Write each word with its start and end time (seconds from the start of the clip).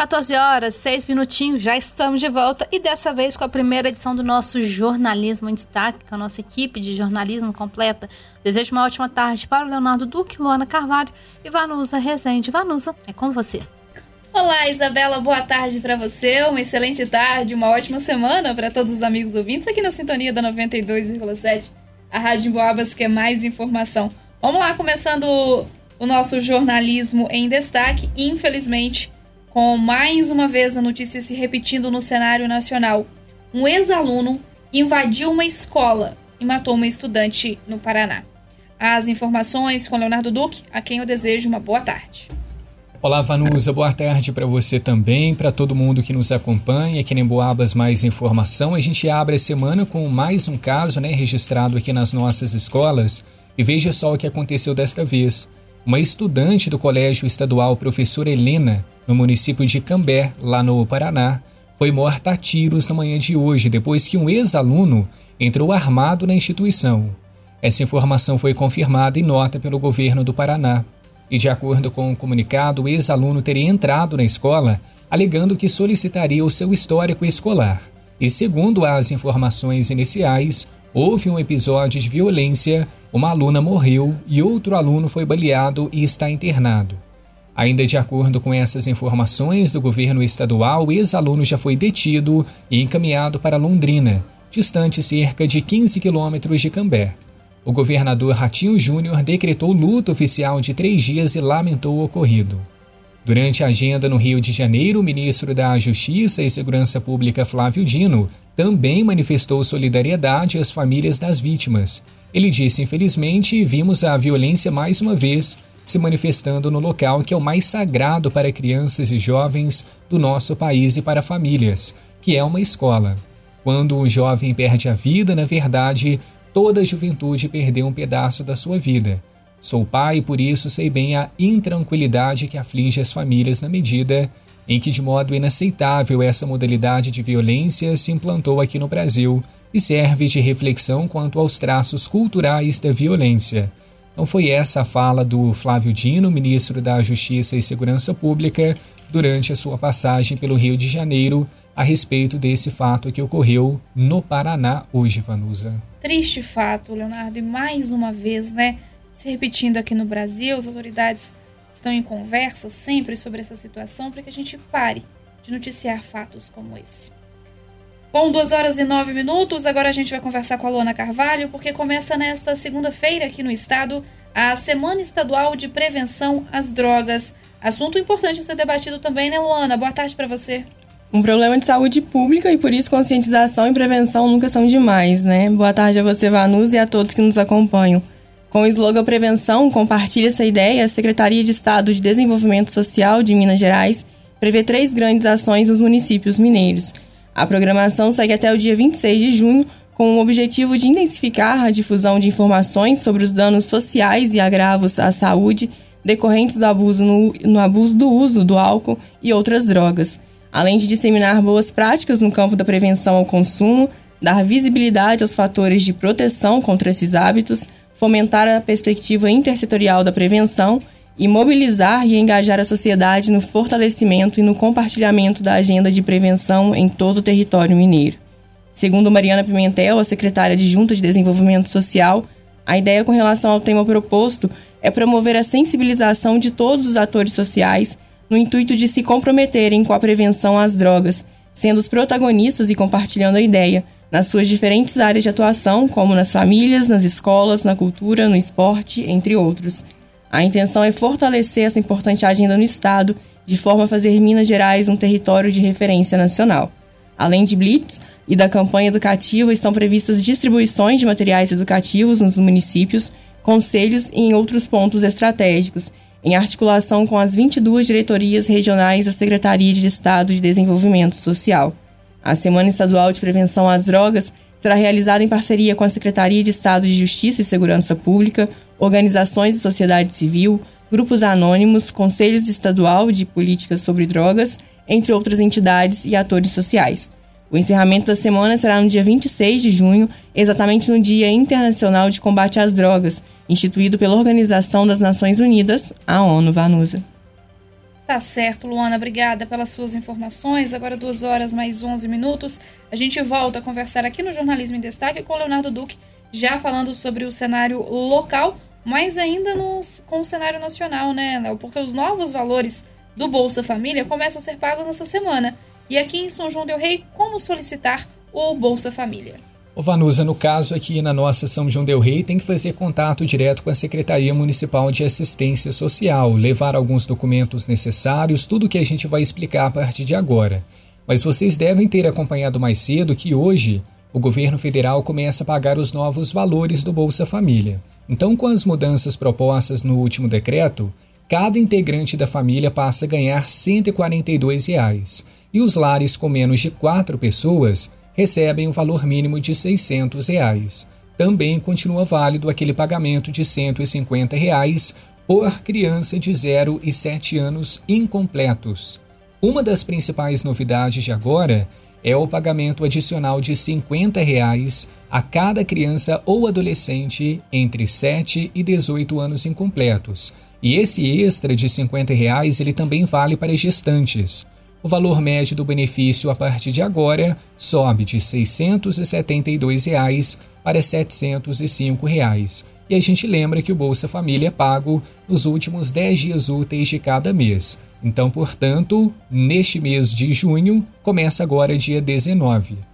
14 0.00 0.34
horas, 0.34 0.74
6 0.76 1.04
minutinhos, 1.04 1.60
já 1.60 1.76
estamos 1.76 2.22
de 2.22 2.28
volta 2.30 2.66
e 2.72 2.80
dessa 2.80 3.12
vez 3.12 3.36
com 3.36 3.44
a 3.44 3.48
primeira 3.50 3.90
edição 3.90 4.16
do 4.16 4.22
nosso 4.22 4.58
Jornalismo 4.62 5.50
em 5.50 5.54
Destaque, 5.54 6.06
com 6.08 6.14
a 6.14 6.18
nossa 6.18 6.40
equipe 6.40 6.80
de 6.80 6.96
jornalismo 6.96 7.52
completa. 7.52 8.08
Desejo 8.42 8.72
uma 8.72 8.86
ótima 8.86 9.10
tarde 9.10 9.46
para 9.46 9.66
o 9.66 9.68
Leonardo 9.68 10.06
Duque, 10.06 10.40
Luana 10.40 10.64
Carvalho 10.64 11.10
e 11.44 11.50
Vanusa 11.50 11.98
Rezende. 11.98 12.50
Vanusa, 12.50 12.96
é 13.06 13.12
com 13.12 13.30
você. 13.30 13.60
Olá, 14.32 14.70
Isabela, 14.70 15.20
boa 15.20 15.42
tarde 15.42 15.80
para 15.80 15.96
você, 15.96 16.44
uma 16.44 16.62
excelente 16.62 17.04
tarde, 17.04 17.54
uma 17.54 17.68
ótima 17.68 18.00
semana 18.00 18.54
para 18.54 18.70
todos 18.70 18.94
os 18.94 19.02
amigos 19.02 19.34
ouvintes 19.34 19.68
aqui 19.68 19.82
na 19.82 19.90
sintonia 19.90 20.32
da 20.32 20.42
92,7, 20.42 21.72
a 22.10 22.18
Rádio 22.18 22.52
Boabas, 22.52 22.94
que 22.94 23.04
é 23.04 23.08
mais 23.08 23.44
informação. 23.44 24.10
Vamos 24.40 24.60
lá, 24.60 24.72
começando 24.72 25.66
o 25.98 26.06
nosso 26.06 26.40
jornalismo 26.40 27.28
em 27.30 27.50
destaque, 27.50 28.08
infelizmente 28.16 29.12
com 29.50 29.76
mais 29.76 30.30
uma 30.30 30.46
vez 30.46 30.76
a 30.76 30.82
notícia 30.82 31.20
se 31.20 31.34
repetindo 31.34 31.90
no 31.90 32.00
cenário 32.00 32.46
nacional. 32.46 33.04
Um 33.52 33.66
ex-aluno 33.66 34.40
invadiu 34.72 35.32
uma 35.32 35.44
escola 35.44 36.16
e 36.38 36.44
matou 36.44 36.74
uma 36.74 36.86
estudante 36.86 37.58
no 37.66 37.76
Paraná. 37.76 38.22
As 38.78 39.08
informações 39.08 39.88
com 39.88 39.96
Leonardo 39.96 40.30
Duque, 40.30 40.62
a 40.72 40.80
quem 40.80 40.98
eu 40.98 41.06
desejo 41.06 41.48
uma 41.48 41.58
boa 41.58 41.80
tarde. 41.80 42.28
Olá, 43.02 43.22
Vanusa, 43.22 43.72
boa 43.72 43.92
tarde 43.92 44.30
para 44.30 44.46
você 44.46 44.78
também, 44.78 45.34
para 45.34 45.50
todo 45.50 45.74
mundo 45.74 46.02
que 46.02 46.12
nos 46.12 46.30
acompanha 46.30 47.00
aqui 47.00 47.12
em 47.12 47.24
Boabas 47.24 47.74
Mais 47.74 48.04
Informação. 48.04 48.74
A 48.74 48.80
gente 48.80 49.08
abre 49.08 49.34
a 49.34 49.38
semana 49.38 49.84
com 49.84 50.06
mais 50.08 50.46
um 50.46 50.56
caso 50.56 51.00
né, 51.00 51.10
registrado 51.12 51.76
aqui 51.76 51.92
nas 51.92 52.12
nossas 52.12 52.54
escolas 52.54 53.24
e 53.58 53.64
veja 53.64 53.92
só 53.92 54.14
o 54.14 54.18
que 54.18 54.26
aconteceu 54.26 54.74
desta 54.74 55.04
vez. 55.04 55.48
Uma 55.84 55.98
estudante 55.98 56.70
do 56.70 56.78
Colégio 56.78 57.26
Estadual 57.26 57.74
Professora 57.74 58.30
Helena, 58.30 58.84
no 59.10 59.16
município 59.16 59.66
de 59.66 59.80
Cambé, 59.80 60.32
lá 60.40 60.62
no 60.62 60.86
Paraná, 60.86 61.42
foi 61.76 61.90
morta 61.90 62.30
a 62.30 62.36
tiros 62.36 62.86
na 62.86 62.94
manhã 62.94 63.18
de 63.18 63.36
hoje, 63.36 63.68
depois 63.68 64.06
que 64.06 64.16
um 64.16 64.30
ex-aluno 64.30 65.04
entrou 65.40 65.72
armado 65.72 66.28
na 66.28 66.32
instituição. 66.32 67.10
Essa 67.60 67.82
informação 67.82 68.38
foi 68.38 68.54
confirmada 68.54 69.18
em 69.18 69.24
nota 69.24 69.58
pelo 69.58 69.80
governo 69.80 70.22
do 70.22 70.32
Paraná. 70.32 70.84
E, 71.28 71.38
de 71.38 71.48
acordo 71.48 71.90
com 71.90 72.12
o 72.12 72.14
comunicado, 72.14 72.82
o 72.82 72.88
ex-aluno 72.88 73.42
teria 73.42 73.68
entrado 73.68 74.16
na 74.16 74.22
escola 74.22 74.80
alegando 75.10 75.56
que 75.56 75.68
solicitaria 75.68 76.44
o 76.44 76.50
seu 76.50 76.72
histórico 76.72 77.24
escolar. 77.24 77.82
E, 78.20 78.30
segundo 78.30 78.84
as 78.84 79.10
informações 79.10 79.90
iniciais, 79.90 80.68
houve 80.94 81.28
um 81.28 81.36
episódio 81.36 82.00
de 82.00 82.08
violência 82.08 82.86
uma 83.12 83.30
aluna 83.30 83.60
morreu 83.60 84.14
e 84.24 84.40
outro 84.40 84.76
aluno 84.76 85.08
foi 85.08 85.24
baleado 85.24 85.88
e 85.92 86.04
está 86.04 86.30
internado. 86.30 87.09
Ainda 87.60 87.86
de 87.86 87.98
acordo 87.98 88.40
com 88.40 88.54
essas 88.54 88.86
informações 88.86 89.70
do 89.70 89.82
governo 89.82 90.22
estadual, 90.22 90.86
o 90.86 90.92
ex-aluno 90.92 91.44
já 91.44 91.58
foi 91.58 91.76
detido 91.76 92.46
e 92.70 92.80
encaminhado 92.80 93.38
para 93.38 93.58
Londrina, 93.58 94.24
distante 94.50 95.02
cerca 95.02 95.46
de 95.46 95.60
15 95.60 96.00
quilômetros 96.00 96.58
de 96.58 96.70
Cambé. 96.70 97.12
O 97.62 97.70
governador 97.70 98.34
Ratinho 98.34 98.80
Júnior 98.80 99.22
decretou 99.22 99.74
luto 99.74 100.10
oficial 100.10 100.58
de 100.62 100.72
três 100.72 101.02
dias 101.02 101.34
e 101.34 101.40
lamentou 101.42 101.98
o 101.98 102.04
ocorrido. 102.04 102.58
Durante 103.26 103.62
a 103.62 103.66
agenda 103.66 104.08
no 104.08 104.16
Rio 104.16 104.40
de 104.40 104.52
Janeiro, 104.52 105.00
o 105.00 105.02
ministro 105.02 105.54
da 105.54 105.78
Justiça 105.78 106.42
e 106.42 106.48
Segurança 106.48 106.98
Pública 106.98 107.44
Flávio 107.44 107.84
Dino 107.84 108.26
também 108.56 109.04
manifestou 109.04 109.62
solidariedade 109.62 110.56
às 110.56 110.70
famílias 110.70 111.18
das 111.18 111.38
vítimas 111.38 112.02
ele 112.32 112.50
disse: 112.50 112.82
Infelizmente, 112.82 113.64
vimos 113.64 114.04
a 114.04 114.16
violência 114.16 114.70
mais 114.70 115.00
uma 115.00 115.14
vez 115.14 115.58
se 115.90 115.98
manifestando 115.98 116.70
no 116.70 116.78
local 116.78 117.22
que 117.22 117.34
é 117.34 117.36
o 117.36 117.40
mais 117.40 117.64
sagrado 117.64 118.30
para 118.30 118.52
crianças 118.52 119.10
e 119.10 119.18
jovens 119.18 119.86
do 120.08 120.18
nosso 120.18 120.54
país 120.54 120.96
e 120.96 121.02
para 121.02 121.22
famílias, 121.22 121.96
que 122.22 122.36
é 122.36 122.44
uma 122.44 122.60
escola. 122.60 123.16
Quando 123.62 123.96
um 123.96 124.08
jovem 124.08 124.54
perde 124.54 124.88
a 124.88 124.94
vida, 124.94 125.34
na 125.34 125.44
verdade, 125.44 126.20
toda 126.54 126.80
a 126.80 126.84
juventude 126.84 127.48
perdeu 127.48 127.86
um 127.86 127.92
pedaço 127.92 128.42
da 128.42 128.56
sua 128.56 128.78
vida. 128.78 129.22
Sou 129.60 129.84
pai 129.84 130.18
e 130.18 130.22
por 130.22 130.40
isso 130.40 130.70
sei 130.70 130.88
bem 130.88 131.16
a 131.16 131.28
intranquilidade 131.38 132.48
que 132.48 132.56
aflige 132.56 133.00
as 133.00 133.12
famílias 133.12 133.60
na 133.60 133.68
medida 133.68 134.30
em 134.66 134.78
que, 134.78 134.90
de 134.90 135.02
modo 135.02 135.34
inaceitável, 135.34 136.22
essa 136.22 136.46
modalidade 136.46 137.10
de 137.10 137.22
violência 137.22 137.96
se 137.96 138.12
implantou 138.12 138.60
aqui 138.60 138.78
no 138.78 138.86
Brasil 138.86 139.42
e 139.74 139.80
serve 139.80 140.28
de 140.28 140.40
reflexão 140.40 141.08
quanto 141.08 141.40
aos 141.40 141.58
traços 141.58 142.06
culturais 142.06 142.78
da 142.78 142.92
violência. 142.92 143.70
Não 144.16 144.26
foi 144.26 144.48
essa 144.48 144.82
a 144.82 144.84
fala 144.84 145.24
do 145.24 145.52
Flávio 145.52 145.92
Dino, 145.92 146.30
ministro 146.30 146.80
da 146.82 147.02
Justiça 147.02 147.56
e 147.56 147.62
Segurança 147.62 148.12
Pública, 148.12 148.76
durante 149.08 149.52
a 149.52 149.56
sua 149.56 149.78
passagem 149.78 150.36
pelo 150.36 150.56
Rio 150.56 150.76
de 150.76 150.88
Janeiro, 150.88 151.48
a 151.74 151.82
respeito 151.82 152.36
desse 152.38 152.70
fato 152.70 153.12
que 153.12 153.22
ocorreu 153.22 153.80
no 153.94 154.20
Paraná 154.20 154.84
hoje, 154.92 155.20
Vanusa. 155.20 155.80
Triste 156.00 156.42
fato, 156.42 156.94
Leonardo, 156.94 157.38
e 157.38 157.42
mais 157.42 157.92
uma 157.92 158.12
vez, 158.12 158.52
né, 158.52 158.78
se 159.12 159.30
repetindo 159.30 159.76
aqui 159.76 159.94
no 159.94 160.04
Brasil, 160.04 160.56
as 160.56 160.66
autoridades 160.66 161.34
estão 161.72 161.92
em 161.92 162.02
conversa 162.02 162.68
sempre 162.68 163.16
sobre 163.16 163.40
essa 163.40 163.56
situação 163.56 164.10
para 164.10 164.22
que 164.22 164.28
a 164.28 164.32
gente 164.32 164.58
pare 164.58 165.04
de 165.42 165.52
noticiar 165.52 166.02
fatos 166.02 166.50
como 166.54 166.76
esse. 166.76 167.10
Bom, 168.12 168.32
duas 168.32 168.50
horas 168.50 168.76
e 168.80 168.82
nove 168.82 169.12
minutos. 169.12 169.64
Agora 169.64 169.88
a 169.88 169.92
gente 169.92 170.10
vai 170.10 170.18
conversar 170.18 170.58
com 170.58 170.66
a 170.66 170.70
Luana 170.70 170.92
Carvalho, 170.92 171.48
porque 171.48 171.72
começa 171.72 172.16
nesta 172.16 172.56
segunda-feira 172.56 173.26
aqui 173.26 173.40
no 173.40 173.52
estado 173.52 174.04
a 174.34 174.56
Semana 174.56 175.00
Estadual 175.00 175.54
de 175.54 175.68
Prevenção 175.68 176.44
às 176.50 176.72
Drogas. 176.72 177.32
Assunto 177.62 178.00
importante 178.00 178.40
a 178.40 178.42
ser 178.42 178.56
debatido 178.56 178.98
também, 178.98 179.30
né, 179.30 179.38
Luana? 179.38 179.76
Boa 179.76 179.92
tarde 179.92 180.16
para 180.16 180.26
você. 180.26 180.64
Um 181.12 181.22
problema 181.22 181.56
de 181.56 181.64
saúde 181.64 182.00
pública 182.00 182.50
e 182.50 182.58
por 182.58 182.72
isso 182.72 182.90
conscientização 182.90 183.68
e 183.68 183.74
prevenção 183.74 184.26
nunca 184.26 184.48
são 184.48 184.66
demais, 184.66 185.22
né? 185.22 185.48
Boa 185.48 185.72
tarde 185.72 186.00
a 186.00 186.02
você, 186.02 186.28
Vanus, 186.28 186.72
e 186.72 186.78
a 186.78 186.88
todos 186.88 187.14
que 187.14 187.22
nos 187.22 187.38
acompanham. 187.38 188.02
Com 188.48 188.62
o 188.62 188.66
slogan 188.66 189.04
Prevenção, 189.04 189.70
compartilha 189.70 190.26
essa 190.26 190.44
ideia, 190.44 190.84
a 190.84 190.88
Secretaria 190.88 191.44
de 191.44 191.52
Estado 191.52 191.94
de 191.94 192.00
Desenvolvimento 192.00 192.72
Social 192.72 193.22
de 193.22 193.36
Minas 193.36 193.60
Gerais 193.60 194.04
prevê 194.40 194.64
três 194.64 194.92
grandes 194.92 195.26
ações 195.26 195.68
nos 195.68 195.80
municípios 195.80 196.40
mineiros– 196.40 196.92
a 197.40 197.46
programação 197.46 198.12
segue 198.12 198.34
até 198.34 198.52
o 198.52 198.58
dia 198.58 198.76
26 198.76 199.18
de 199.18 199.32
junho 199.32 199.66
com 199.94 200.16
o 200.16 200.20
objetivo 200.20 200.76
de 200.76 200.88
intensificar 200.88 201.64
a 201.64 201.70
difusão 201.70 202.18
de 202.18 202.28
informações 202.28 202.98
sobre 202.98 203.24
os 203.24 203.32
danos 203.32 203.64
sociais 203.64 204.34
e 204.34 204.40
agravos 204.40 204.98
à 204.98 205.10
saúde 205.10 205.70
decorrentes 206.04 206.58
do 206.58 206.66
abuso, 206.66 207.02
no, 207.02 207.32
no 207.42 207.58
abuso 207.58 207.96
do 207.96 208.10
uso 208.10 208.44
do 208.44 208.58
álcool 208.58 208.98
e 209.22 209.32
outras 209.32 209.66
drogas, 209.66 210.20
além 210.52 210.76
de 210.76 210.86
disseminar 210.86 211.40
boas 211.40 211.70
práticas 211.70 212.20
no 212.20 212.30
campo 212.30 212.56
da 212.56 212.64
prevenção 212.64 213.16
ao 213.16 213.24
consumo, 213.24 213.88
dar 214.20 214.44
visibilidade 214.44 215.22
aos 215.22 215.34
fatores 215.34 215.82
de 215.82 215.94
proteção 215.94 216.60
contra 216.60 216.90
esses 216.90 217.14
hábitos, 217.14 217.66
fomentar 217.94 218.48
a 218.48 218.60
perspectiva 218.60 219.30
intersetorial 219.30 220.04
da 220.04 220.12
prevenção 220.12 220.82
e 221.20 221.28
mobilizar 221.28 222.06
e 222.06 222.16
engajar 222.16 222.58
a 222.58 222.64
sociedade 222.64 223.30
no 223.30 223.42
fortalecimento 223.42 224.40
e 224.40 224.42
no 224.42 224.54
compartilhamento 224.54 225.42
da 225.42 225.52
agenda 225.52 225.92
de 225.92 226.00
prevenção 226.00 226.74
em 226.74 226.88
todo 226.88 227.18
o 227.18 227.22
território 227.22 227.76
mineiro. 227.76 228.16
Segundo 228.72 229.10
Mariana 229.10 229.44
Pimentel, 229.44 229.98
a 229.98 230.04
secretária 230.04 230.56
de 230.56 230.66
Junta 230.66 230.94
de 230.94 231.02
Desenvolvimento 231.02 231.68
Social, 231.68 232.24
a 232.64 232.78
ideia 232.78 233.04
com 233.04 233.12
relação 233.12 233.50
ao 233.50 233.60
tema 233.60 233.84
proposto 233.84 234.50
é 234.80 234.90
promover 234.90 235.36
a 235.36 235.42
sensibilização 235.42 236.38
de 236.38 236.50
todos 236.50 236.86
os 236.86 236.96
atores 236.96 237.34
sociais 237.34 237.98
no 238.30 238.36
intuito 238.38 238.74
de 238.74 238.88
se 238.88 239.02
comprometerem 239.02 239.84
com 239.84 239.92
a 239.92 240.00
prevenção 240.00 240.58
às 240.58 240.74
drogas, 240.74 241.22
sendo 241.52 241.76
os 241.76 241.88
protagonistas 241.88 242.70
e 242.70 242.74
compartilhando 242.74 243.36
a 243.36 243.42
ideia 243.42 243.84
nas 244.10 244.28
suas 244.28 244.48
diferentes 244.48 244.98
áreas 244.98 245.22
de 245.22 245.28
atuação, 245.28 245.86
como 245.86 246.14
nas 246.14 246.32
famílias, 246.32 246.88
nas 246.88 247.04
escolas, 247.04 247.62
na 247.62 247.76
cultura, 247.76 248.26
no 248.26 248.36
esporte, 248.36 249.02
entre 249.02 249.36
outros. 249.36 249.84
A 250.30 250.44
intenção 250.44 250.84
é 250.84 250.92
fortalecer 250.92 251.64
essa 251.64 251.78
importante 251.78 252.24
agenda 252.24 252.56
no 252.56 252.62
Estado, 252.62 253.16
de 253.44 253.56
forma 253.56 253.84
a 253.84 253.88
fazer 253.88 254.18
Minas 254.20 254.46
Gerais 254.46 254.88
um 254.88 254.96
território 254.96 255.50
de 255.50 255.60
referência 255.60 256.16
nacional. 256.16 256.70
Além 257.18 257.44
de 257.44 257.56
Blitz 257.56 258.00
e 258.28 258.36
da 258.36 258.48
campanha 258.48 258.88
educativa, 258.88 259.52
estão 259.52 259.72
previstas 259.72 260.22
distribuições 260.22 261.00
de 261.00 261.06
materiais 261.06 261.50
educativos 261.50 262.20
nos 262.20 262.38
municípios, 262.38 263.12
conselhos 263.42 264.08
e 264.10 264.20
em 264.20 264.34
outros 264.34 264.68
pontos 264.68 265.02
estratégicos, 265.02 265.92
em 266.22 266.36
articulação 266.36 267.06
com 267.06 267.18
as 267.18 267.34
22 267.34 267.86
diretorias 267.86 268.46
regionais 268.46 269.06
da 269.06 269.12
Secretaria 269.12 269.72
de 269.72 269.86
Estado 269.86 270.32
de 270.32 270.40
Desenvolvimento 270.40 271.16
Social. 271.16 271.74
A 272.22 272.34
Semana 272.34 272.68
Estadual 272.68 273.10
de 273.10 273.20
Prevenção 273.20 273.68
às 273.68 273.86
Drogas 273.86 274.32
será 274.58 274.74
realizada 274.74 275.24
em 275.24 275.28
parceria 275.28 275.74
com 275.74 275.82
a 275.82 275.88
Secretaria 275.88 276.44
de 276.44 276.50
Estado 276.50 276.86
de 276.86 276.94
Justiça 276.94 277.40
e 277.40 277.44
Segurança 277.44 277.96
Pública, 277.96 278.48
organizações 278.80 279.54
de 279.54 279.60
sociedade 279.60 280.12
civil, 280.12 280.60
grupos 280.90 281.22
anônimos, 281.22 281.90
conselhos 281.90 282.48
estadual 282.48 283.12
de 283.12 283.24
políticas 283.24 283.82
sobre 283.82 284.06
drogas, 284.06 284.58
entre 284.88 285.12
outras 285.12 285.38
entidades 285.38 286.04
e 286.04 286.16
atores 286.16 286.50
sociais. 286.50 287.08
O 287.50 287.58
encerramento 287.58 288.06
da 288.06 288.16
semana 288.16 288.56
será 288.56 288.80
no 288.80 288.88
dia 288.88 289.02
26 289.02 289.62
de 289.62 289.70
junho, 289.70 290.08
exatamente 290.34 290.90
no 290.90 291.00
Dia 291.00 291.30
Internacional 291.30 292.08
de 292.08 292.20
Combate 292.20 292.58
às 292.60 292.72
Drogas, 292.74 293.22
instituído 293.48 293.98
pela 293.98 294.14
Organização 294.14 294.86
das 294.86 295.00
Nações 295.00 295.40
Unidas, 295.40 295.92
a 296.06 296.22
ONU 296.22 296.52
Vanusa. 296.52 297.02
Tá 298.06 298.18
certo, 298.18 298.66
Luana, 298.66 298.96
obrigada 298.96 299.46
pelas 299.46 299.68
suas 299.68 299.94
informações. 299.94 300.74
Agora, 300.74 300.96
duas 300.96 301.22
horas 301.22 301.54
mais 301.54 301.82
11 301.82 302.08
minutos. 302.08 302.60
A 302.90 302.96
gente 302.96 303.20
volta 303.22 303.60
a 303.60 303.62
conversar 303.62 304.04
aqui 304.04 304.22
no 304.22 304.32
Jornalismo 304.32 304.76
em 304.76 304.80
Destaque 304.80 305.22
com 305.22 305.32
o 305.32 305.36
Leonardo 305.36 305.70
Duque, 305.70 305.96
já 306.32 306.58
falando 306.58 306.92
sobre 306.94 307.24
o 307.24 307.30
cenário 307.30 307.80
local, 307.80 308.58
mas 308.84 309.18
ainda 309.18 309.54
com 310.06 310.20
o 310.20 310.24
cenário 310.24 310.60
nacional, 310.60 311.12
né, 311.12 311.40
Léo? 311.42 311.56
Porque 311.56 311.78
os 311.78 311.92
novos 311.92 312.32
valores 312.32 312.84
do 313.16 313.28
Bolsa 313.28 313.62
Família 313.62 314.04
começam 314.04 314.40
a 314.40 314.44
ser 314.44 314.56
pagos 314.56 314.86
nessa 314.86 315.04
semana. 315.04 315.56
E 315.88 315.98
aqui 315.98 316.18
em 316.18 316.28
São 316.28 316.48
João 316.48 316.64
Del 316.64 316.78
Rei, 316.78 317.04
como 317.14 317.38
solicitar 317.38 318.08
o 318.32 318.54
Bolsa 318.54 318.92
Família? 318.92 319.34
O 319.74 319.82
Vanusa, 319.82 320.24
no 320.24 320.34
caso 320.34 320.74
aqui 320.74 321.00
na 321.00 321.12
nossa 321.12 321.46
São 321.46 321.70
João 321.70 321.84
del 321.84 322.00
Rei, 322.00 322.22
tem 322.22 322.38
que 322.38 322.44
fazer 322.44 322.72
contato 322.72 323.24
direto 323.24 323.62
com 323.62 323.70
a 323.70 323.74
Secretaria 323.74 324.34
Municipal 324.34 324.90
de 324.90 325.04
Assistência 325.04 325.72
Social, 325.72 326.32
levar 326.34 326.74
alguns 326.74 327.06
documentos 327.06 327.66
necessários, 327.66 328.46
tudo 328.46 328.68
que 328.68 328.78
a 328.78 328.84
gente 328.84 329.06
vai 329.06 329.22
explicar 329.22 329.66
a 329.66 329.70
partir 329.70 330.04
de 330.04 330.14
agora. 330.14 330.64
Mas 331.06 331.22
vocês 331.22 331.56
devem 331.56 331.88
ter 331.88 332.06
acompanhado 332.06 332.60
mais 332.60 332.78
cedo 332.78 333.16
que 333.16 333.34
hoje 333.34 333.82
o 334.12 334.18
governo 334.18 334.58
federal 334.58 335.02
começa 335.02 335.44
a 335.44 335.46
pagar 335.46 335.78
os 335.78 335.92
novos 335.92 336.32
valores 336.32 336.82
do 336.82 336.92
Bolsa 336.92 337.24
Família. 337.24 337.80
Então, 338.10 338.34
com 338.34 338.48
as 338.48 338.64
mudanças 338.64 339.14
propostas 339.14 339.84
no 339.84 339.96
último 339.96 340.26
decreto, 340.26 340.92
cada 341.28 341.56
integrante 341.56 342.16
da 342.16 342.26
família 342.26 342.68
passa 342.68 343.04
a 343.04 343.08
ganhar 343.08 343.48
142 343.48 344.66
reais, 344.66 345.24
e 345.54 345.60
os 345.60 345.76
lares 345.76 346.16
com 346.16 346.28
menos 346.28 346.58
de 346.58 346.72
quatro 346.72 347.16
pessoas 347.16 347.92
recebem 348.12 348.66
o 348.66 348.70
um 348.70 348.72
valor 348.72 349.06
mínimo 349.06 349.38
de 349.38 349.54
600 349.54 350.26
reais. 350.26 350.90
Também 351.16 351.60
continua 351.60 352.04
válido 352.04 352.50
aquele 352.50 352.72
pagamento 352.72 353.30
de 353.30 353.44
150 353.44 354.36
reais 354.36 354.96
por 355.24 355.60
criança 355.60 356.18
de 356.18 356.34
0 356.34 356.80
e 356.82 356.90
7 356.90 357.38
anos 357.38 357.80
incompletos. 357.88 358.98
Uma 359.40 359.62
das 359.62 359.84
principais 359.84 360.42
novidades 360.42 361.04
de 361.04 361.12
agora 361.12 361.68
é 362.02 362.16
o 362.16 362.26
pagamento 362.26 362.84
adicional 362.84 363.40
de 363.40 363.54
50 363.54 364.20
reais 364.20 364.88
a 365.10 365.20
cada 365.20 365.64
criança 365.64 366.22
ou 366.24 366.46
adolescente 366.46 367.40
entre 367.52 367.86
7 367.86 368.50
e 368.54 368.62
18 368.62 369.18
anos 369.18 369.44
incompletos. 369.46 370.32
E 370.62 370.76
esse 370.76 371.06
extra 371.22 371.56
de 371.56 371.68
50 371.68 372.14
reais 372.14 372.60
ele 372.60 372.72
também 372.72 373.04
vale 373.04 373.36
para 373.36 373.56
gestantes 373.56 374.46
o 374.82 374.88
valor 374.88 375.20
médio 375.20 375.54
do 375.54 375.64
benefício 375.64 376.30
a 376.30 376.34
partir 376.34 376.72
de 376.72 376.82
agora 376.82 377.36
sobe 377.56 378.04
de 378.04 378.20
672 378.20 379.84
reais 379.84 380.40
para 380.64 380.80
705 380.80 382.06
reais. 382.06 382.64
E 382.88 382.94
a 382.94 383.00
gente 383.00 383.26
lembra 383.26 383.62
que 383.62 383.70
o 383.70 383.74
Bolsa 383.74 384.08
Família 384.08 384.48
é 384.48 384.50
pago 384.50 385.02
nos 385.28 385.44
últimos 385.44 385.90
10 385.90 386.18
dias 386.18 386.48
úteis 386.48 386.88
de 386.88 386.98
cada 386.98 387.32
mês. 387.32 387.78
Então, 388.02 388.30
portanto, 388.30 389.12
neste 389.30 389.78
mês 389.78 390.12
de 390.12 390.32
junho, 390.32 390.84
começa 391.02 391.42
agora 391.42 391.76
dia 391.76 392.00
19. 392.00 392.89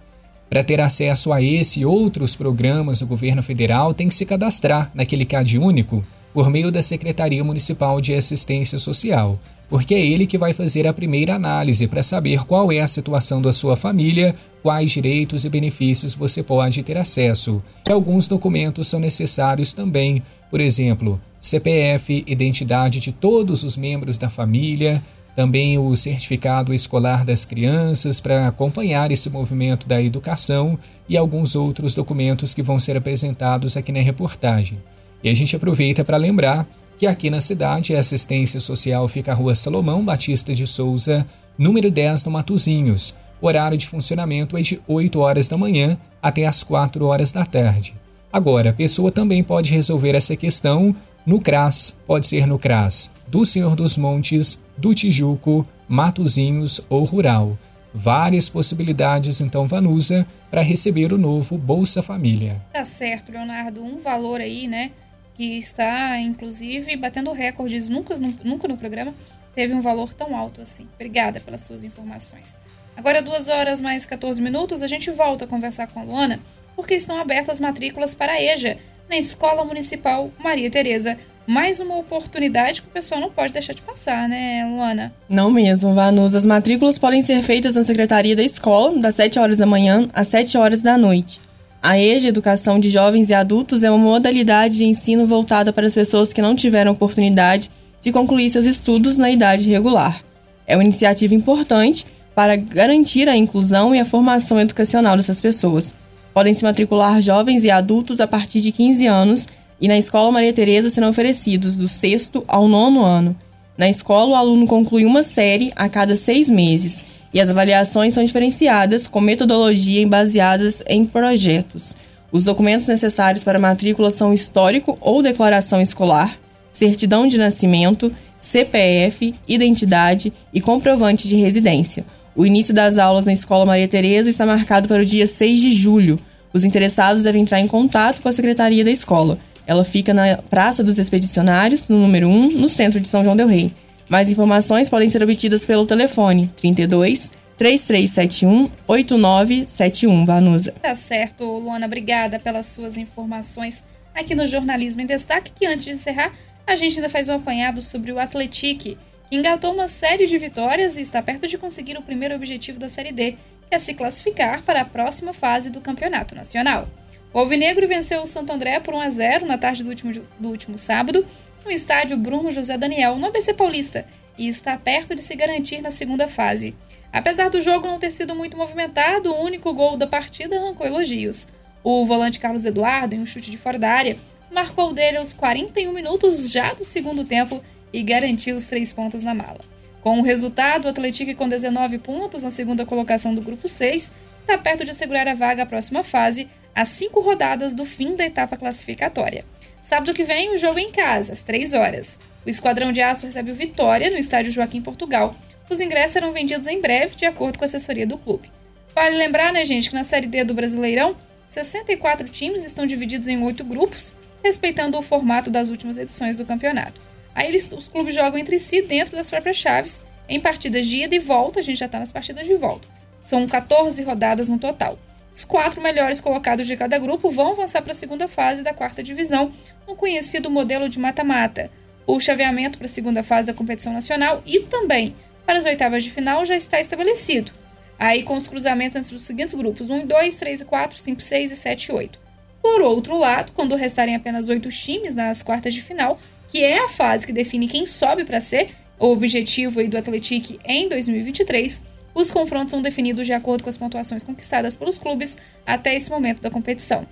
Para 0.49 0.63
ter 0.63 0.79
acesso 0.79 1.33
a 1.33 1.41
esse 1.41 1.81
e 1.81 1.85
outros 1.85 2.35
programas 2.35 2.99
do 2.99 3.07
governo 3.07 3.43
federal, 3.43 3.93
tem 3.93 4.07
que 4.07 4.15
se 4.15 4.25
cadastrar 4.25 4.89
naquele 4.93 5.25
CAD 5.25 5.57
único 5.59 6.03
por 6.33 6.49
meio 6.49 6.71
da 6.71 6.81
Secretaria 6.81 7.43
Municipal 7.43 7.99
de 7.99 8.13
Assistência 8.13 8.77
Social 8.79 9.39
porque 9.69 9.93
é 9.93 10.05
ele 10.05 10.25
que 10.25 10.37
vai 10.37 10.53
fazer 10.53 10.87
a 10.87 10.93
primeira 10.93 11.35
análise 11.35 11.87
para 11.87 12.03
saber 12.03 12.45
qual 12.45 12.71
é 12.71 12.79
a 12.79 12.87
situação 12.87 13.41
da 13.41 13.51
sua 13.51 13.75
família, 13.75 14.35
quais 14.63 14.91
direitos 14.91 15.45
e 15.45 15.49
benefícios 15.49 16.13
você 16.13 16.41
pode 16.41 16.83
ter 16.83 16.97
acesso. 16.97 17.61
E 17.87 17.91
alguns 17.91 18.27
documentos 18.27 18.87
são 18.87 18.99
necessários 18.99 19.73
também, 19.73 20.21
por 20.49 20.61
exemplo, 20.61 21.19
CPF, 21.39 22.23
identidade 22.25 22.99
de 22.99 23.11
todos 23.11 23.63
os 23.63 23.75
membros 23.75 24.17
da 24.17 24.29
família, 24.29 25.03
também 25.37 25.77
o 25.77 25.95
certificado 25.95 26.73
escolar 26.73 27.23
das 27.23 27.45
crianças 27.45 28.19
para 28.19 28.47
acompanhar 28.47 29.11
esse 29.11 29.29
movimento 29.29 29.87
da 29.87 30.01
educação 30.01 30.79
e 31.07 31.15
alguns 31.15 31.55
outros 31.55 31.93
documentos 31.93 32.55
que 32.55 32.63
vão 32.63 32.79
ser 32.79 32.97
apresentados 32.97 33.77
aqui 33.77 33.91
na 33.91 33.99
reportagem. 33.99 34.79
E 35.23 35.29
a 35.29 35.35
gente 35.35 35.55
aproveita 35.55 36.03
para 36.03 36.17
lembrar 36.17 36.67
que 36.97 37.05
aqui 37.05 37.29
na 37.29 37.39
cidade 37.39 37.95
a 37.95 37.99
assistência 37.99 38.59
social 38.59 39.07
fica 39.07 39.31
a 39.31 39.35
Rua 39.35 39.53
Salomão 39.53 40.03
Batista 40.03 40.55
de 40.55 40.65
Souza, 40.65 41.23
número 41.55 41.91
10 41.91 42.23
no 42.23 42.31
Matozinhos. 42.31 43.15
O 43.39 43.45
horário 43.45 43.77
de 43.77 43.87
funcionamento 43.87 44.57
é 44.57 44.61
de 44.63 44.81
8 44.87 45.19
horas 45.19 45.47
da 45.47 45.55
manhã 45.55 45.99
até 46.19 46.47
as 46.47 46.63
4 46.63 47.05
horas 47.05 47.31
da 47.31 47.45
tarde. 47.45 47.93
Agora, 48.33 48.71
a 48.71 48.73
pessoa 48.73 49.11
também 49.11 49.43
pode 49.43 49.71
resolver 49.71 50.15
essa 50.15 50.35
questão 50.35 50.95
no 51.23 51.39
CRAS, 51.39 51.95
pode 52.07 52.25
ser 52.25 52.47
no 52.47 52.57
CRAS 52.57 53.15
do 53.27 53.45
Senhor 53.45 53.75
dos 53.75 53.97
Montes, 53.97 54.63
do 54.77 54.93
Tijuco, 54.93 55.67
Matozinhos 55.87 56.81
ou 56.89 57.03
Rural. 57.03 57.57
Várias 57.93 58.47
possibilidades, 58.47 59.41
então, 59.41 59.65
Vanusa, 59.65 60.27
para 60.51 60.61
receber 60.61 61.11
o 61.11 61.17
novo 61.17 61.57
Bolsa 61.57 62.03
Família. 62.03 62.61
Tá 62.73 62.85
certo, 62.85 63.31
Leonardo. 63.31 63.83
Um 63.83 63.97
valor 63.97 64.39
aí, 64.39 64.67
né? 64.67 64.91
que 65.37 65.55
está, 65.59 66.19
inclusive, 66.19 66.97
batendo 66.97 67.31
recordes. 67.31 67.87
Nunca, 67.87 68.15
nunca 68.43 68.67
no 68.67 68.75
programa 68.75 69.13
teve 69.53 69.73
um 69.73 69.81
valor 69.81 70.11
tão 70.11 70.35
alto 70.35 70.59
assim. 70.59 70.87
Obrigada 70.95 71.39
pelas 71.39 71.61
suas 71.61 71.83
informações. 71.83 72.57
Agora, 72.95 73.21
duas 73.21 73.47
horas 73.47 73.79
mais 73.79 74.07
14 74.07 74.41
minutos, 74.41 74.81
a 74.81 74.87
gente 74.87 75.11
volta 75.11 75.45
a 75.45 75.47
conversar 75.47 75.87
com 75.87 75.99
a 75.99 76.03
Luana, 76.03 76.39
porque 76.75 76.95
estão 76.95 77.19
abertas 77.19 77.59
matrículas 77.59 78.15
para 78.15 78.33
a 78.33 78.41
EJA, 78.41 78.77
na 79.07 79.17
Escola 79.17 79.63
Municipal 79.63 80.31
Maria 80.39 80.71
Tereza. 80.71 81.17
Mais 81.47 81.79
uma 81.79 81.97
oportunidade 81.97 82.81
que 82.81 82.89
o 82.89 82.91
pessoal 82.91 83.21
não 83.21 83.29
pode 83.29 83.53
deixar 83.53 83.71
de 83.71 83.81
passar, 83.81 84.27
né, 84.27 84.67
Luana? 84.69 85.13
Não 85.29 85.49
mesmo, 85.49 85.95
Vanus. 85.95 86.35
As 86.35 86.45
matrículas 86.45 86.99
podem 86.99 87.21
ser 87.21 87.41
feitas 87.41 87.75
na 87.75 87.85
Secretaria 87.85 88.35
da 88.35 88.43
Escola, 88.43 88.99
das 88.99 89.15
7 89.15 89.39
horas 89.39 89.57
da 89.57 89.65
manhã 89.65 90.09
às 90.13 90.27
7 90.27 90.57
horas 90.57 90.81
da 90.81 90.97
noite. 90.97 91.39
A 91.81 91.97
EJA, 91.97 92.27
Educação 92.27 92.77
de 92.77 92.89
Jovens 92.89 93.29
e 93.29 93.33
Adultos, 93.33 93.81
é 93.81 93.89
uma 93.89 93.97
modalidade 93.97 94.75
de 94.75 94.83
ensino 94.83 95.25
voltada 95.25 95.71
para 95.71 95.87
as 95.87 95.93
pessoas 95.93 96.33
que 96.33 96.41
não 96.41 96.53
tiveram 96.53 96.91
oportunidade 96.91 97.71
de 98.01 98.11
concluir 98.11 98.49
seus 98.49 98.65
estudos 98.65 99.17
na 99.17 99.31
idade 99.31 99.69
regular. 99.69 100.21
É 100.67 100.75
uma 100.75 100.83
iniciativa 100.83 101.33
importante 101.33 102.05
para 102.35 102.57
garantir 102.57 103.29
a 103.29 103.37
inclusão 103.37 103.95
e 103.95 103.99
a 104.01 104.05
formação 104.05 104.59
educacional 104.59 105.15
dessas 105.15 105.39
pessoas. 105.39 105.93
Podem 106.33 106.53
se 106.53 106.63
matricular 106.63 107.21
jovens 107.21 107.63
e 107.63 107.71
adultos 107.71 108.19
a 108.19 108.27
partir 108.27 108.59
de 108.59 108.73
15 108.73 109.07
anos 109.07 109.47
e 109.79 109.87
na 109.87 109.97
Escola 109.97 110.31
Maria 110.31 110.53
Tereza 110.53 110.89
serão 110.89 111.09
oferecidos 111.09 111.77
do 111.77 111.87
sexto 111.87 112.43
ao 112.47 112.67
nono 112.67 113.03
ano. 113.03 113.35
Na 113.77 113.87
escola, 113.87 114.31
o 114.31 114.35
aluno 114.35 114.65
conclui 114.65 115.05
uma 115.05 115.21
série 115.21 115.71
a 115.75 115.87
cada 115.87 116.15
seis 116.15 116.49
meses 116.49 117.03
e 117.33 117.39
as 117.39 117.49
avaliações 117.49 118.13
são 118.13 118.23
diferenciadas 118.23 119.07
com 119.07 119.21
metodologia 119.21 120.07
baseadas 120.07 120.81
em 120.87 121.05
projetos. 121.05 121.95
Os 122.31 122.43
documentos 122.43 122.87
necessários 122.87 123.43
para 123.43 123.59
matrícula 123.59 124.09
são 124.09 124.33
histórico 124.33 124.97
ou 124.99 125.21
declaração 125.21 125.81
escolar, 125.81 126.37
certidão 126.71 127.27
de 127.27 127.37
nascimento, 127.37 128.11
CPF, 128.39 129.33
identidade 129.47 130.33
e 130.53 130.59
comprovante 130.59 131.27
de 131.27 131.35
residência. 131.35 132.05
O 132.35 132.45
início 132.45 132.73
das 132.73 132.97
aulas 132.97 133.25
na 133.25 133.33
Escola 133.33 133.65
Maria 133.65 133.87
Tereza 133.87 134.29
está 134.29 134.45
marcado 134.45 134.87
para 134.87 135.01
o 135.01 135.05
dia 135.05 135.25
6 135.25 135.59
de 135.59 135.71
julho. 135.71 136.19
Os 136.53 136.63
interessados 136.63 137.23
devem 137.23 137.41
entrar 137.41 137.59
em 137.59 137.67
contato 137.67 138.21
com 138.21 138.29
a 138.29 138.31
secretaria 138.31 138.83
da 138.83 138.91
escola. 138.91 139.39
Ela 139.67 139.83
fica 139.83 140.13
na 140.13 140.37
Praça 140.37 140.81
dos 140.81 140.97
Expedicionários, 140.97 141.89
no 141.89 141.99
número 141.99 142.27
1, 142.27 142.51
no 142.53 142.69
centro 142.69 142.99
de 142.99 143.07
São 143.07 143.23
João 143.23 143.35
del 143.35 143.47
Rei. 143.47 143.73
Mais 144.07 144.31
informações 144.31 144.89
podem 144.89 145.09
ser 145.09 145.21
obtidas 145.21 145.65
pelo 145.65 145.85
telefone 145.85 146.49
32 146.55 147.33
3371 147.57 148.71
8971, 148.87 150.25
Vanusa. 150.25 150.71
Tá 150.81 150.95
certo, 150.95 151.43
Luana, 151.43 151.85
obrigada 151.85 152.39
pelas 152.39 152.67
suas 152.67 152.95
informações 152.95 153.83
aqui 154.15 154.33
no 154.33 154.47
Jornalismo 154.47 155.01
em 155.01 155.05
Destaque, 155.05 155.51
que 155.51 155.65
antes 155.65 155.85
de 155.85 155.91
encerrar, 155.91 156.33
a 156.65 156.75
gente 156.75 156.95
ainda 156.95 157.09
faz 157.09 157.27
um 157.29 157.33
apanhado 157.33 157.81
sobre 157.81 158.11
o 158.11 158.19
Atletique, 158.19 158.97
que 159.29 159.35
engatou 159.35 159.73
uma 159.73 159.87
série 159.87 160.25
de 160.25 160.37
vitórias 160.37 160.97
e 160.97 161.01
está 161.01 161.21
perto 161.21 161.47
de 161.47 161.57
conseguir 161.57 161.97
o 161.97 162.01
primeiro 162.01 162.35
objetivo 162.35 162.79
da 162.79 162.87
Série 162.87 163.11
D, 163.11 163.33
que 163.69 163.75
é 163.75 163.79
se 163.79 163.93
classificar 163.93 164.63
para 164.63 164.81
a 164.81 164.85
próxima 164.85 165.33
fase 165.33 165.69
do 165.69 165.81
Campeonato 165.81 166.33
Nacional. 166.33 166.87
O 167.33 167.39
Alvinegro 167.39 167.87
venceu 167.87 168.21
o 168.21 168.25
Santo 168.25 168.51
André 168.51 168.79
por 168.79 168.93
1 168.93 169.01
a 169.01 169.09
0 169.09 169.45
na 169.45 169.57
tarde 169.57 169.83
do 169.83 169.89
último, 169.89 170.13
do 170.39 170.49
último 170.49 170.77
sábado 170.77 171.25
no 171.65 171.71
estádio 171.71 172.17
Bruno 172.17 172.51
José 172.51 172.77
Daniel, 172.77 173.17
no 173.17 173.27
ABC 173.27 173.53
Paulista, 173.53 174.05
e 174.37 174.47
está 174.47 174.77
perto 174.77 175.13
de 175.13 175.21
se 175.21 175.35
garantir 175.35 175.81
na 175.81 175.91
segunda 175.91 176.27
fase. 176.27 176.73
Apesar 177.11 177.49
do 177.49 177.61
jogo 177.61 177.87
não 177.87 177.99
ter 177.99 178.11
sido 178.11 178.33
muito 178.33 178.55
movimentado, 178.55 179.31
o 179.31 179.43
único 179.43 179.73
gol 179.73 179.97
da 179.97 180.07
partida 180.07 180.57
arrancou 180.57 180.87
elogios. 180.87 181.47
O 181.83 182.05
volante 182.05 182.39
Carlos 182.39 182.65
Eduardo, 182.65 183.15
em 183.15 183.19
um 183.19 183.25
chute 183.25 183.51
de 183.51 183.57
fora 183.57 183.77
da 183.77 183.89
área, 183.89 184.17
marcou 184.51 184.93
dele 184.93 185.17
aos 185.17 185.33
41 185.33 185.91
minutos 185.91 186.49
já 186.49 186.73
do 186.73 186.83
segundo 186.83 187.25
tempo 187.25 187.61
e 187.91 188.01
garantiu 188.01 188.55
os 188.55 188.65
três 188.65 188.93
pontos 188.93 189.21
na 189.21 189.33
mala. 189.33 189.61
Com 190.01 190.19
o 190.19 190.23
resultado, 190.23 190.85
o 190.85 190.89
Atlético 190.89 191.35
com 191.35 191.49
19 191.49 191.97
pontos 191.97 192.43
na 192.43 192.51
segunda 192.51 192.85
colocação 192.85 193.35
do 193.35 193.41
grupo 193.41 193.67
6 193.67 194.11
está 194.39 194.57
perto 194.57 194.85
de 194.85 194.93
segurar 194.93 195.27
a 195.27 195.33
vaga 195.33 195.63
à 195.63 195.65
próxima 195.65 196.03
fase, 196.03 196.47
a 196.77 196.85
cinco 196.85 197.21
rodadas 197.21 197.73
do 197.73 197.83
fim 197.83 198.15
da 198.15 198.23
etapa 198.23 198.55
classificatória. 198.55 199.43
Sábado 199.83 200.13
que 200.13 200.23
vem, 200.23 200.53
o 200.53 200.59
jogo 200.59 200.77
é 200.77 200.83
em 200.83 200.91
casa, 200.91 201.33
às 201.33 201.41
3 201.41 201.73
horas. 201.73 202.19
O 202.45 202.49
Esquadrão 202.51 202.91
de 202.91 203.01
Aço 203.01 203.25
recebe 203.25 203.49
o 203.49 203.55
Vitória 203.55 204.11
no 204.11 204.17
estádio 204.17 204.51
Joaquim 204.51 204.79
Portugal. 204.79 205.35
Os 205.67 205.81
ingressos 205.81 206.11
serão 206.11 206.31
vendidos 206.31 206.67
em 206.67 206.79
breve, 206.79 207.15
de 207.15 207.25
acordo 207.25 207.57
com 207.57 207.65
a 207.65 207.67
assessoria 207.67 208.05
do 208.05 208.19
clube. 208.19 208.51
Vale 208.93 209.17
lembrar, 209.17 209.51
né, 209.51 209.65
gente, 209.65 209.89
que 209.89 209.95
na 209.95 210.03
Série 210.03 210.27
D 210.27 210.43
do 210.43 210.53
Brasileirão, 210.53 211.17
64 211.47 212.29
times 212.29 212.63
estão 212.63 212.85
divididos 212.85 213.27
em 213.27 213.41
oito 213.41 213.63
grupos, 213.63 214.13
respeitando 214.43 214.99
o 214.99 215.01
formato 215.01 215.49
das 215.49 215.71
últimas 215.71 215.97
edições 215.97 216.37
do 216.37 216.45
campeonato. 216.45 217.01
Aí 217.33 217.47
eles, 217.47 217.71
os 217.71 217.87
clubes 217.87 218.13
jogam 218.13 218.37
entre 218.37 218.59
si 218.59 218.83
dentro 218.83 219.15
das 219.15 219.31
próprias 219.31 219.57
chaves, 219.57 220.03
em 220.29 220.39
partidas 220.39 220.85
de 220.85 221.01
ida 221.01 221.15
e 221.15 221.19
volta, 221.19 221.59
a 221.59 221.63
gente 221.63 221.79
já 221.79 221.87
está 221.87 221.97
nas 221.97 222.11
partidas 222.11 222.45
de 222.45 222.53
volta. 222.53 222.87
São 223.19 223.47
14 223.47 224.03
rodadas 224.03 224.47
no 224.47 224.59
total. 224.59 224.99
Os 225.37 225.45
quatro 225.45 225.79
melhores 225.79 226.19
colocados 226.19 226.65
de 226.65 226.75
cada 226.75 226.97
grupo 226.97 227.29
vão 227.29 227.51
avançar 227.51 227.83
para 227.83 227.91
a 227.91 227.95
segunda 227.95 228.27
fase 228.27 228.63
da 228.63 228.73
quarta 228.73 229.03
divisão, 229.03 229.51
no 229.87 229.95
conhecido 229.95 230.49
modelo 230.49 230.89
de 230.89 230.97
mata-mata. 230.97 231.69
O 232.07 232.19
chaveamento 232.19 232.79
para 232.79 232.85
a 232.85 232.89
segunda 232.89 233.21
fase 233.21 233.45
da 233.45 233.53
competição 233.53 233.93
nacional 233.93 234.41
e 234.47 234.61
também 234.61 235.15
para 235.45 235.59
as 235.59 235.65
oitavas 235.65 236.03
de 236.03 236.09
final 236.09 236.43
já 236.43 236.55
está 236.55 236.79
estabelecido. 236.79 237.51
Aí 237.99 238.23
com 238.23 238.33
os 238.33 238.47
cruzamentos 238.47 238.97
entre 238.97 239.15
os 239.15 239.21
seguintes 239.21 239.53
grupos: 239.53 239.91
1 239.91 239.99
e 239.99 240.05
2, 240.05 240.37
3 240.37 240.61
e 240.61 240.65
4, 240.65 240.97
5 240.97 241.21
e 241.21 241.23
6 241.23 241.51
e 241.51 241.55
7 241.55 241.85
e 241.85 241.91
8. 241.91 242.19
Por 242.59 242.81
outro 242.81 243.15
lado, 243.15 243.51
quando 243.51 243.75
restarem 243.75 244.15
apenas 244.15 244.49
oito 244.49 244.69
times 244.69 245.13
nas 245.13 245.43
quartas 245.43 245.71
de 245.71 245.83
final, 245.83 246.19
que 246.47 246.63
é 246.63 246.79
a 246.79 246.89
fase 246.89 247.27
que 247.27 247.31
define 247.31 247.67
quem 247.67 247.85
sobe 247.85 248.23
para 248.23 248.41
ser 248.41 248.71
o 248.97 249.11
objetivo 249.11 249.87
do 249.87 249.99
Atlético 249.99 250.59
em 250.65 250.89
2023, 250.89 251.79
os 252.17 252.31
confrontos 252.31 252.71
são 252.71 252.81
definidos 252.81 253.27
de 253.27 253.33
acordo 253.33 253.63
com 253.63 253.69
as 253.69 253.77
pontuações 253.77 254.23
conquistadas 254.23 254.75
pelos 254.75 254.97
clubes 254.97 255.37
até 255.63 255.95
esse 255.95 256.09
momento 256.09 256.41
da 256.41 256.49
competição. 256.49 257.07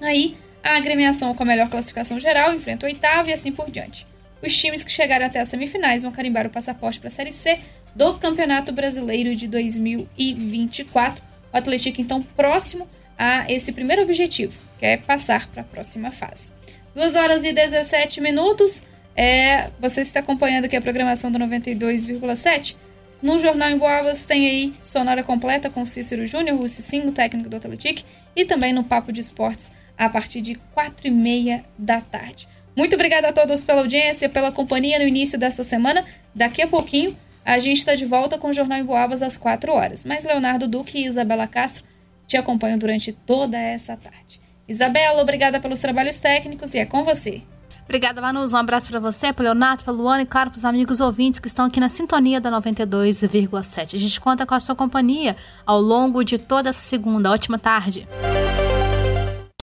Aí, 0.00 0.36
a 0.64 0.76
agremiação 0.76 1.32
com 1.32 1.44
a 1.44 1.46
melhor 1.46 1.70
classificação 1.70 2.18
geral 2.18 2.52
enfrenta 2.52 2.84
o 2.84 2.88
oitavo 2.88 3.28
e 3.28 3.32
assim 3.32 3.52
por 3.52 3.70
diante. 3.70 4.04
Os 4.42 4.56
times 4.56 4.82
que 4.82 4.90
chegaram 4.90 5.26
até 5.26 5.38
as 5.38 5.48
semifinais 5.48 6.02
vão 6.02 6.10
carimbar 6.10 6.44
o 6.44 6.50
passaporte 6.50 6.98
para 6.98 7.06
a 7.06 7.10
Série 7.10 7.32
C 7.32 7.60
do 7.94 8.14
Campeonato 8.14 8.72
Brasileiro 8.72 9.36
de 9.36 9.46
2024. 9.46 11.24
O 11.52 11.56
Atlético, 11.56 12.00
então, 12.00 12.20
próximo 12.20 12.88
a 13.16 13.44
esse 13.48 13.72
primeiro 13.72 14.02
objetivo, 14.02 14.60
que 14.76 14.86
é 14.86 14.96
passar 14.96 15.46
para 15.46 15.62
a 15.62 15.64
próxima 15.64 16.10
fase. 16.10 16.52
2 16.96 17.14
horas 17.14 17.44
e 17.44 17.52
17 17.52 18.20
minutos. 18.20 18.82
É, 19.14 19.70
você 19.78 20.00
está 20.00 20.18
acompanhando 20.18 20.64
aqui 20.64 20.74
a 20.74 20.80
programação 20.80 21.30
do 21.30 21.38
92,7. 21.38 22.76
No 23.22 23.38
Jornal 23.38 23.70
em 23.70 23.78
Boabas 23.78 24.24
tem 24.24 24.48
aí 24.48 24.74
sonora 24.80 25.22
completa 25.22 25.70
com 25.70 25.84
Cícero 25.84 26.26
Júnior, 26.26 26.60
o 26.60 26.66
Cicinho, 26.66 27.12
técnico 27.12 27.48
do 27.48 27.54
Atlético, 27.54 28.02
e 28.34 28.44
também 28.44 28.72
no 28.72 28.82
Papo 28.82 29.12
de 29.12 29.20
Esportes 29.20 29.70
a 29.96 30.08
partir 30.08 30.40
de 30.40 30.56
4 30.74 31.06
e 31.06 31.10
meia 31.10 31.64
da 31.78 32.00
tarde. 32.00 32.48
Muito 32.76 32.94
obrigada 32.94 33.28
a 33.28 33.32
todos 33.32 33.62
pela 33.62 33.82
audiência, 33.82 34.28
pela 34.28 34.50
companhia 34.50 34.98
no 34.98 35.06
início 35.06 35.38
desta 35.38 35.62
semana. 35.62 36.04
Daqui 36.34 36.62
a 36.62 36.66
pouquinho 36.66 37.16
a 37.44 37.60
gente 37.60 37.78
está 37.78 37.94
de 37.94 38.04
volta 38.04 38.38
com 38.38 38.48
o 38.48 38.52
Jornal 38.52 38.80
em 38.80 38.84
Boabas 38.84 39.22
às 39.22 39.36
4 39.36 39.72
horas. 39.72 40.04
Mas 40.04 40.24
Leonardo 40.24 40.66
Duque 40.66 40.98
e 40.98 41.06
Isabela 41.06 41.46
Castro 41.46 41.84
te 42.26 42.36
acompanham 42.36 42.78
durante 42.78 43.12
toda 43.12 43.56
essa 43.56 43.96
tarde. 43.96 44.40
Isabela, 44.66 45.22
obrigada 45.22 45.60
pelos 45.60 45.78
trabalhos 45.78 46.18
técnicos 46.18 46.74
e 46.74 46.78
é 46.78 46.86
com 46.86 47.04
você. 47.04 47.42
Obrigada, 47.84 48.20
Manus. 48.20 48.52
Um 48.52 48.56
abraço 48.56 48.88
para 48.88 49.00
você, 49.00 49.32
para 49.32 49.44
Leonardo, 49.44 49.84
para 49.84 49.92
Luana 49.92 50.22
e, 50.22 50.26
claro, 50.26 50.50
para 50.50 50.56
os 50.56 50.64
amigos 50.64 51.00
ouvintes 51.00 51.40
que 51.40 51.48
estão 51.48 51.66
aqui 51.66 51.80
na 51.80 51.88
sintonia 51.88 52.40
da 52.40 52.50
92,7. 52.50 53.94
A 53.94 53.98
gente 53.98 54.20
conta 54.20 54.46
com 54.46 54.54
a 54.54 54.60
sua 54.60 54.74
companhia 54.74 55.36
ao 55.66 55.80
longo 55.80 56.24
de 56.24 56.38
toda 56.38 56.70
essa 56.70 56.80
segunda. 56.80 57.30
Ótima 57.30 57.58
tarde. 57.58 58.08